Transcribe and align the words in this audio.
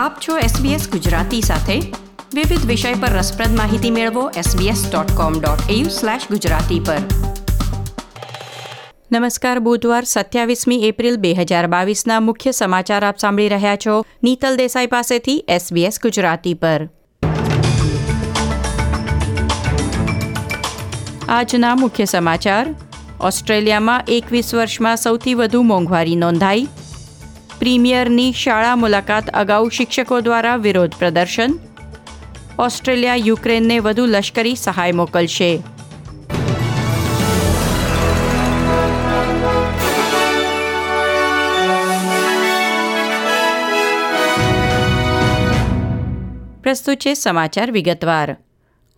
આપ 0.00 0.16
છો 0.28 0.38
SBS 0.38 0.90
ગુજરાતી 0.90 1.40
સાથે. 1.40 1.78
વિવિધ 2.34 2.66
વિષય 2.66 2.94
પર 2.94 3.08
રસપ્રદ 3.08 3.56
માહિતી 3.56 3.90
મેળવો 3.90 4.30
sbs.com.au 4.30 5.84
ગુજરાતી 6.30 6.80
પર. 6.80 6.96
નમસ્કાર, 9.12 9.58
બુધવાર 9.58 10.04
સત્યાવીસમી 10.04 10.88
એપ્રિલ 10.88 11.16
બે 11.16 11.34
હજાર 11.34 11.66
બાવીસના 11.66 12.20
મુખ્ય 12.20 12.52
સમાચાર 12.52 13.04
આપ 13.04 13.18
સાંભળી 13.18 13.48
રહ્યા 13.48 13.76
છો 13.76 14.04
નીતલ 14.22 14.56
દેસાઈ 14.56 14.86
પાસેથી 14.86 15.44
SBS 15.56 15.92
ગુજરાતી 16.02 16.54
પર. 16.54 16.88
આજના 21.28 21.74
મુખ્ય 21.74 22.04
સમાચાર. 22.04 22.74
ઓસ્ટ્રેલિયામાં 23.20 24.04
એકવીસ 24.08 24.54
વર્ષમાં 24.54 24.96
સૌથી 24.96 25.34
વધુ 25.34 25.62
મોંઘવારી 25.62 26.16
નોંધાઈ. 26.16 26.68
પ્રીમિયરની 27.60 28.32
શાળા 28.32 28.76
મુલાકાત 28.76 29.30
અગાઉ 29.30 29.68
શિક્ષકો 29.68 30.20
દ્વારા 30.20 30.56
વિરોધ 30.56 30.94
પ્રદર્શન. 30.98 31.58
ઓસ્ટ્રેલિયા 32.58 33.14
યુક્રેનને 33.14 33.78
વધુ 33.78 34.06
લશ્કરી 34.06 34.54
સહાય 34.54 34.92
મોકલશે. 34.92 35.62
પ્રસ્તુત 46.62 46.96
છે 46.96 47.14
સમાચાર 47.14 47.72
વિગતવાર. 47.72 48.36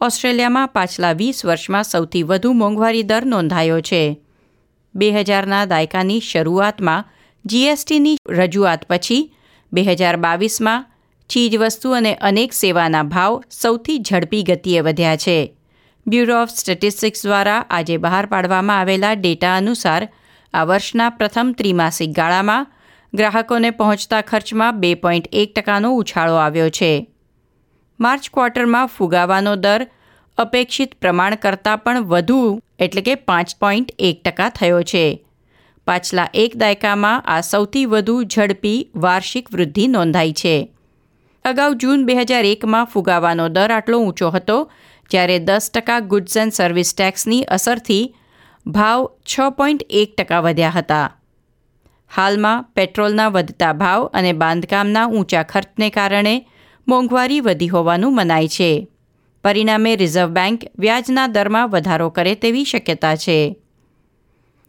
ઓસ્ટ્રેલિયામાં 0.00 0.68
પાછલા 0.68 1.12
વીસ 1.12 1.46
વર્ષમાં 1.46 1.84
સૌથી 1.84 2.22
વધુ 2.22 2.52
મોંઘવારી 2.52 3.02
દર 3.02 3.24
નોંધાયો 3.24 3.80
છે. 3.80 4.20
બે 4.94 5.10
હજારના 5.10 5.64
દાયકાની 5.64 6.20
શરૂઆતમાં 6.20 7.04
જીએસટીની 7.44 8.16
રજૂઆત 8.30 8.82
પછી 8.88 9.22
બે 9.72 9.82
હજાર 9.82 10.16
બાવીસમાં 10.16 10.84
ચીજવસ્તુ 11.30 11.94
અને 11.94 12.12
અનેક 12.20 12.52
સેવાના 12.52 13.02
ભાવ 13.04 13.38
સૌથી 13.50 13.98
ઝડપી 14.00 14.42
ગતિએ 14.42 14.80
વધ્યા 14.80 15.16
છે. 15.16 15.38
બ્યુરો 16.06 16.36
ઓફ 16.42 16.52
સ્ટેટિસ્ટિક્સ 16.54 17.26
દ્વારા 17.26 17.62
આજે 17.70 17.96
બહાર 17.96 18.26
પાડવામાં 18.26 18.78
આવેલા 18.78 19.14
ડેટા 19.14 19.56
અનુસાર 19.56 20.02
આ 20.54 20.64
વર્ષના 20.64 21.08
પ્રથમ 21.10 21.50
ત્રિમાસિક 21.52 22.14
ગાળામાં 22.16 22.68
ગ્રાહકોને 23.12 23.70
પહોંચતા 23.70 24.22
ખર્ચમાં 24.22 24.80
બે 24.80 24.94
પોઈન્ટ 24.94 25.26
એક 25.32 25.54
ટકાનો 25.54 25.90
ઉછાળો 25.96 26.36
આવ્યો 26.36 26.70
છે. 26.70 26.92
માર્ચ 28.00 28.30
ક્વાર્ટરમાં 28.34 28.86
ફુગાવાનો 28.86 29.56
દર 29.56 29.86
અપેક્ષિત 30.38 30.94
પ્રમાણ 31.00 31.34
કરતાં 31.34 31.78
પણ 31.78 32.00
વધુ 32.04 32.40
એટલે 32.78 33.02
કે 33.02 33.14
પાંચ 33.14 33.58
પોઈન્ટ 33.60 33.94
એક 33.98 34.24
ટકા 34.24 34.50
થયો 34.50 34.82
છે. 34.82 35.04
પાછલા 35.86 36.28
એક 36.34 36.56
દાયકામાં 36.56 37.22
આ 37.26 37.40
સૌથી 37.40 37.86
વધુ 37.86 38.24
ઝડપી 38.24 38.90
વાર્ષિક 38.96 39.50
વૃદ્ધિ 39.52 39.86
નોંધાઈ 39.86 40.32
છે. 40.32 40.72
અગાઉ 41.44 41.74
જૂન 41.74 42.06
બે 42.06 42.14
હજાર 42.14 42.44
એકમાં 42.44 42.84
ફુગાવાનો 42.84 43.48
દર 43.48 43.70
આટલો 43.70 43.98
ઊંચો 43.98 44.30
હતો, 44.30 44.70
જ્યારે 45.10 45.38
દસ 45.38 45.70
ટકા 45.70 46.00
ગુડ્સ 46.00 46.36
એન્ડ 46.36 46.52
સર્વિસ 46.52 46.94
ટેક્સની 46.94 47.42
અસરથી 47.42 48.14
ભાવ 48.66 49.08
છ 49.24 49.50
પોઈન્ટ 49.50 49.82
એક 49.88 50.16
ટકા 50.16 50.40
વધ્યા 50.40 50.70
હતા. 50.70 51.08
હાલમાં 52.16 52.64
પેટ્રોલના 52.74 53.28
વધતા 53.28 53.72
ભાવ 53.72 54.06
અને 54.12 54.32
બાંધકામના 54.32 55.06
ઊંચા 55.06 55.42
ખર્ચને 55.42 55.90
કારણે 55.90 56.46
મોંઘવારી 56.88 57.40
વધી 57.40 57.68
હોવાનું 57.68 58.14
મનાય 58.14 58.48
છે. 58.48 58.88
પરિણામે 59.44 59.96
રિઝર્વ 59.96 60.30
બેંક 60.30 60.60
વ્યાજના 60.78 61.26
દરમાં 61.26 61.70
વધારો 61.70 62.10
કરે 62.10 62.34
તેવી 62.34 62.64
શક્યતા 62.64 63.16
છે. 63.16 63.56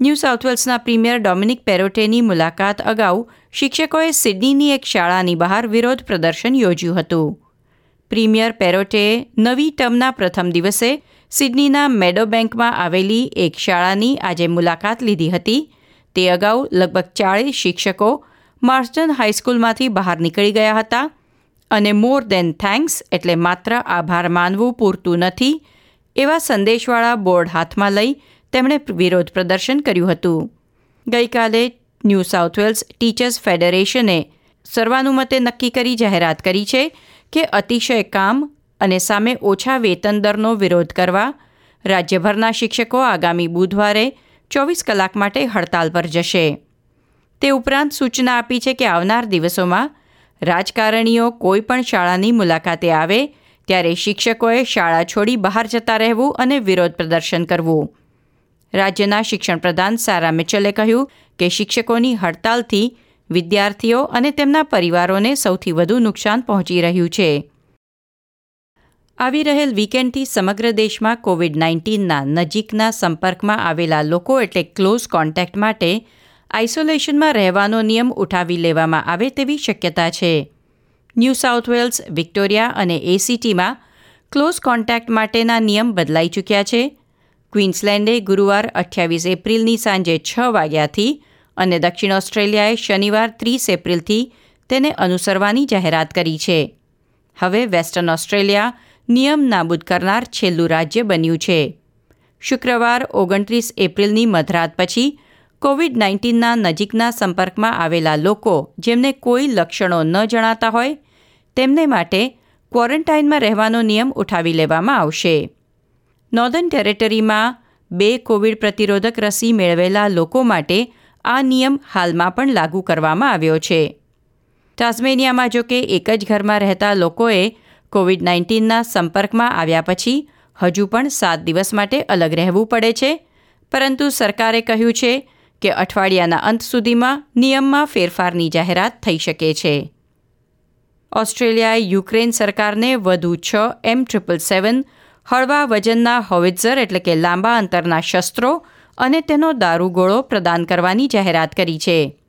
ન્યૂ 0.04 0.18
સાઉથ 0.20 0.46
વેલ્સના 0.48 0.76
પ્રીમિયર 0.78 1.20
ડોમિનિક 1.20 1.60
પેરોટેની 1.66 2.22
મુલાકાત 2.22 2.80
અગાઉ 2.92 3.20
શિક્ષકોએ 3.52 4.08
સિડનીની 4.14 4.72
એક 4.76 4.88
શાળાની 4.92 5.36
બહાર 5.36 5.62
વિરોધ 5.68 6.02
પ્રદર્શન 6.10 6.58
યોજ્યું 6.62 6.98
હતું. 6.98 7.30
પ્રીમિયર 8.12 8.56
પેરોટેએ 8.62 9.12
નવી 9.38 9.70
ટર્મના 9.72 10.10
પ્રથમ 10.12 10.50
દિવસે 10.56 10.90
સિડનીના 11.32 11.86
મેડો 11.94 12.26
બેંકમાં 12.26 12.80
આવેલી 12.80 13.22
એક 13.46 13.62
શાળાની 13.66 14.12
આજે 14.22 14.48
મુલાકાત 14.48 15.06
લીધી 15.08 15.30
હતી. 15.30 15.62
તે 16.16 16.26
અગાઉ 16.30 16.66
લગભગ 16.72 17.14
ચાળીસ 17.16 17.62
શિક્ષકો 17.64 18.12
માર્સ્ટન 18.62 19.16
હાઈસ્કૂલમાંથી 19.20 19.90
બહાર 19.90 20.18
નીકળી 20.20 20.58
ગયા 20.60 20.76
હતા 20.82 21.06
અને 21.72 21.92
મોર 21.94 22.22
દેન 22.34 22.52
થેન્ક્સ 22.66 23.00
એટલે 23.12 23.40
માત્ર 23.46 23.80
આભાર 23.80 24.28
માનવું 24.40 24.78
પૂરતું 24.80 25.26
નથી 25.30 25.56
એવા 26.16 26.44
સંદેશવાળા 26.50 27.18
બોર્ડ 27.26 27.50
હાથમાં 27.50 28.00
લઈ 28.00 28.14
તેમણે 28.54 28.80
વિરોધ 28.90 29.30
પ્રદર્શન 29.30 29.80
કર્યું 29.80 30.12
હતું. 30.12 30.52
ગઈકાલે 31.08 31.64
ન્યૂ 32.06 32.22
સાઉથ 32.22 32.60
વેલ્સ 32.60 32.84
ટીચર્સ 33.00 33.42
ફેડરેશને 33.42 34.18
સર્વાનુમતે 34.66 35.40
નક્કી 35.40 35.70
કરી 35.70 35.96
જાહેરાત 35.96 36.42
કરી 36.42 36.66
છે 36.66 36.84
કે 37.34 37.44
અતિશય 37.44 38.04
કામ 38.04 38.44
અને 38.80 38.98
સામે 38.98 39.38
ઓછા 39.42 39.78
વેતન 39.78 40.22
દરનો 40.22 40.56
વિરોધ 40.56 40.94
કરવા 40.94 41.34
રાજ્યભરના 41.86 42.52
શિક્ષકો 42.52 42.98
આગામી 42.98 43.48
બુધવારે 43.48 44.06
ચોવીસ 44.52 44.84
કલાક 44.84 45.16
માટે 45.16 45.46
હડતાલ 45.46 45.90
પર 45.90 46.06
જશે. 46.06 46.46
તે 47.42 47.50
ઉપરાંત 47.50 47.92
સૂચના 47.92 48.38
આપી 48.38 48.60
છે 48.60 48.74
કે 48.74 48.86
આવનાર 48.86 49.26
દિવસોમાં 49.26 49.90
રાજકારણીઓ 50.42 51.32
કોઈ 51.32 51.60
પણ 51.60 51.82
શાળાની 51.82 52.32
મુલાકાતે 52.32 52.92
આવે 52.92 53.20
ત્યારે 53.68 53.94
શિક્ષકોએ 53.96 54.64
શાળા 54.64 55.04
છોડી 55.04 55.36
બહાર 55.36 55.68
જતા 55.68 55.98
રહેવું 55.98 56.34
અને 56.34 56.60
વિરોધ 56.60 56.92
પ્રદર્શન 56.92 57.46
કરવું. 57.46 58.03
રાજ્યના 58.74 59.22
શિક્ષણ 59.22 59.64
પ્રધાન 59.64 59.98
સારા 60.04 60.36
મિચલે 60.40 60.72
કહ્યું 60.72 61.10
કે 61.40 61.50
શિક્ષકોની 61.50 62.14
હડતાલથી 62.16 62.86
વિદ્યાર્થીઓ 63.30 64.00
અને 64.20 64.32
તેમના 64.32 64.64
પરિવારોને 64.64 65.34
સૌથી 65.36 65.76
વધુ 65.80 66.00
નુકસાન 66.00 66.46
પહોંચી 66.48 66.82
રહ્યું 66.82 67.12
છે. 67.18 67.30
આવી 69.18 69.44
રહેલ 69.44 69.76
વીકેન્ડથી 69.76 70.26
સમગ્ર 70.26 70.72
દેશમાં 70.72 71.22
કોવિડ 71.28 71.60
નાઇન્ટીનના 71.64 72.24
નજીકના 72.32 72.92
સંપર્કમાં 72.92 73.64
આવેલા 73.68 74.02
લોકો 74.04 74.40
એટલે 74.42 74.64
ક્લોઝ 74.64 75.06
કોન્ટેક્ટ 75.08 75.62
માટે 75.64 75.92
આઇસોલેશનમાં 76.52 77.34
રહેવાનો 77.34 77.82
નિયમ 77.82 78.10
ઉઠાવી 78.24 78.58
લેવામાં 78.58 79.06
આવે 79.06 79.30
તેવી 79.30 79.58
શક્યતા 79.58 80.10
છે. 80.10 80.34
ન્યૂ 81.16 81.34
સાઉથ 81.34 81.70
વેલ્સ 81.70 82.02
વિક્ટોરિયા 82.18 82.74
અને 82.76 82.98
એસીટીમાં 83.14 83.80
ક્લોઝ 84.32 84.60
કોન્ટેક્ટ 84.60 85.10
માટેના 85.10 85.60
નિયમ 85.60 85.94
બદલાઈ 85.94 86.30
ચૂક્યા 86.30 86.64
છે. 86.64 86.84
ક્વીન્સલેન્ડે 87.54 88.20
ગુરુવાર 88.20 88.68
અઠ્યાવીસ 88.68 89.26
એપ્રિલની 89.26 89.78
સાંજે 89.78 90.18
છ 90.18 90.40
વાગ્યાથી 90.40 91.24
અને 91.58 91.80
દક્ષિણ 91.80 92.14
ઓસ્ટ્રેલિયાએ 92.14 92.76
શનિવાર 92.76 93.30
ત્રીસ 93.30 93.70
એપ્રિલથી 93.70 94.34
તેને 94.70 94.92
અનુસરવાની 94.92 95.66
જાહેરાત 95.66 96.12
કરી 96.12 96.38
છે. 96.38 96.76
હવે 97.40 97.66
વેસ્ટર્ન 97.66 98.10
ઓસ્ટ્રેલિયા 98.10 98.74
નિયમ 99.10 99.44
નાબૂદ 99.44 99.80
કરનાર 99.80 100.24
છેલ્લું 100.24 100.70
રાજ્ય 100.70 101.02
બન્યું 101.02 101.38
છે. 101.38 101.80
શુક્રવાર 102.40 103.08
ઓગણત્રીસ 103.14 103.74
એપ્રિલની 103.78 104.26
મધરાત 104.26 104.76
પછી 104.78 105.20
કોવિડ 105.62 105.98
નાઇન્ટીનના 105.98 106.56
નજીકના 106.56 107.12
સંપર્કમાં 107.12 107.78
આવેલા 107.78 108.16
લોકો 108.16 108.74
જેમને 108.78 109.12
કોઈ 109.12 109.48
લક્ષણો 109.48 110.04
ન 110.04 110.26
જણાતા 110.26 110.70
હોય, 110.70 110.98
તેમને 111.56 111.86
માટે 111.86 112.30
ક્વોરન્ટાઇનમાં 112.72 113.40
રહેવાનો 113.40 113.82
નિયમ 113.82 114.12
ઉઠાવી 114.12 114.54
લેવામાં 114.54 115.00
આવશે. 115.00 115.50
નોર્ધન 116.34 116.70
ટેરેટરીમાં 116.72 117.58
બે 117.92 118.18
કોવિડ 118.18 118.60
પ્રતિરોધક 118.60 119.20
રસી 119.20 119.54
મેળવેલા 119.54 120.08
લોકો 120.08 120.44
માટે 120.44 120.94
આ 121.26 121.42
નિયમ 121.42 121.80
હાલમાં 121.94 122.32
પણ 122.32 122.54
લાગુ 122.54 122.82
કરવામાં 122.82 123.32
આવ્યો 123.32 123.60
છે. 123.60 124.00
ટાસ્મેનિયામાં 124.78 125.50
જો 125.50 125.64
કે 125.64 125.82
એક 125.82 126.10
જ 126.10 126.26
ઘરમાં 126.30 126.60
રહેતા 126.60 126.94
લોકોએ 126.94 127.58
કોવિડ 127.90 128.24
નાઇન્ટીનના 128.24 128.82
સંપર્કમાં 128.82 129.56
આવ્યા 129.56 129.82
પછી 129.82 130.30
હજુ 130.64 130.86
પણ 130.86 131.08
સાત 131.08 131.40
દિવસ 131.40 131.74
માટે 131.74 132.02
અલગ 132.02 132.34
રહેવું 132.34 132.68
પડે 132.68 132.92
છે. 132.94 133.28
પરંતુ 133.72 134.10
સરકારે 134.10 134.62
કહ્યું 134.62 134.94
છે 134.94 135.30
કે 135.62 135.72
અઠવાડિયાના 135.72 136.38
અંત 136.38 136.62
સુધીમાં 136.62 137.28
નિયમમાં 137.36 137.86
ફેરફારની 137.86 138.50
જાહેરાત 138.50 139.02
થઈ 139.04 139.18
શકે 139.18 139.54
છે. 139.54 139.94
ઓસ્ટ્રેલિયાએ 141.12 141.78
યુક્રેન 141.78 142.32
સરકારને 142.32 142.96
વધુ 142.96 143.36
છ 143.36 143.56
એમ 143.84 144.04
ટ્રિપલ 144.04 144.38
સેવન 144.38 144.86
હળવા 145.26 145.66
વજનના 145.66 146.20
હોવિત્ઝર 146.20 146.78
એટલે 146.78 147.00
કે 147.00 147.16
લાંબા 147.16 147.58
અંતરના 147.58 148.02
શસ્ત્રો 148.02 148.66
અને 148.98 149.22
તેનો 149.22 149.52
દારૂગોળો 149.52 150.22
પ્રદાન 150.22 150.64
કરવાની 150.64 151.08
જાહેરાત 151.08 151.52
કરી 151.52 151.80
છે. 151.80 152.20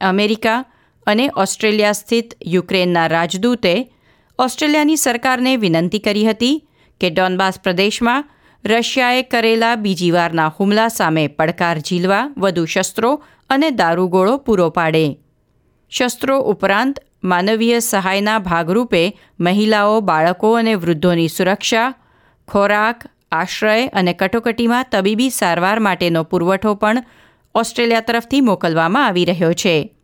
અમેરિકા 0.00 0.64
અને 1.06 1.30
ઓસ્ટ્રેલિયા 1.36 1.92
સ્થિત 1.92 2.34
યુક્રેનના 2.46 3.06
રાજદૂતે 3.06 3.92
ઓસ્ટ્રેલિયાની 4.38 4.96
સરકારને 4.96 5.56
વિનંતી 5.56 5.98
કરી 5.98 6.26
હતી 6.26 6.68
કે 7.00 7.10
ડોનબાસ 7.10 7.60
પ્રદેશમાં 7.60 8.24
રશિયાએ 8.64 9.22
કરેલા 9.22 9.74
બીજી 9.74 10.10
વારના 10.10 10.52
હુમલા 10.60 10.88
સામે 10.88 11.26
પડકાર 11.26 11.78
ઝીલવા 11.78 12.34
વધુ 12.38 12.64
શસ્ત્રો 12.64 13.24
અને 13.50 13.70
દારૂગોળો 13.70 14.36
પૂરો 14.36 14.70
પાડે. 14.70 15.18
શસ્ત્રો 15.90 16.40
ઉપરાંત 16.40 16.98
માનવીય 17.24 17.78
સહાયના 17.78 18.38
ભાગરૂપે 18.38 19.20
મહિલાઓ, 19.40 20.00
બાળકો 20.00 20.52
અને 20.52 20.74
વૃદ્ધોની 20.74 21.28
સુરક્ષા 21.28 21.94
ખોરાક, 22.50 23.04
આશ્રય 23.32 23.86
અને 23.86 24.12
કટોકટીમાં 24.12 24.86
તબીબી 24.92 25.30
સારવાર 25.30 25.78
માટેનો 25.78 26.24
પુરવઠો 26.24 26.74
પણ 26.74 27.04
ઓસ્ટ્રેલિયા 27.54 28.00
તરફથી 28.00 28.40
મોકલવામાં 28.40 29.06
આવી 29.06 29.24
રહ્યો 29.24 29.52
છે. 29.52 29.94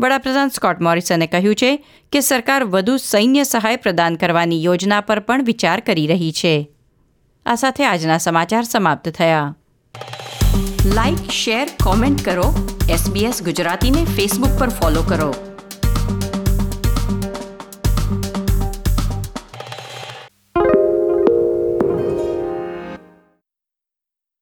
વડાપ્રધાન 0.00 0.48
સ્કોટ 0.48 0.80
મોરિસને 0.80 1.26
કહ્યું 1.26 1.54
છે 1.54 1.86
કે 2.12 2.20
સરકાર 2.20 2.64
વધુ 2.64 2.96
સૈન્ય 2.96 3.44
સહાય 3.44 3.76
પ્રદાન 3.76 4.14
કરવાની 4.14 4.64
યોજના 4.64 5.00
પર 5.00 5.20
પણ 5.20 5.44
વિચાર 5.44 5.80
કરી 5.80 6.06
રહી 6.06 6.32
છે. 6.32 6.70
આ 7.46 7.54
સાથે 7.54 7.84
આજના 7.84 8.18
સમાચાર 8.18 8.62
સમાપ્ત 8.62 9.08
થયા. 9.08 9.54
લાઇક 10.84 11.30
શેર, 11.30 11.68
કોમેન્ટ 11.84 12.24
કરો. 12.24 12.78
એસબીએસ 12.90 13.42
ગુજરાતીને 13.42 14.04
ફેસબુક 14.04 14.60
પર 14.60 14.68
ફોલો 14.68 15.02
કરો. 15.02 15.55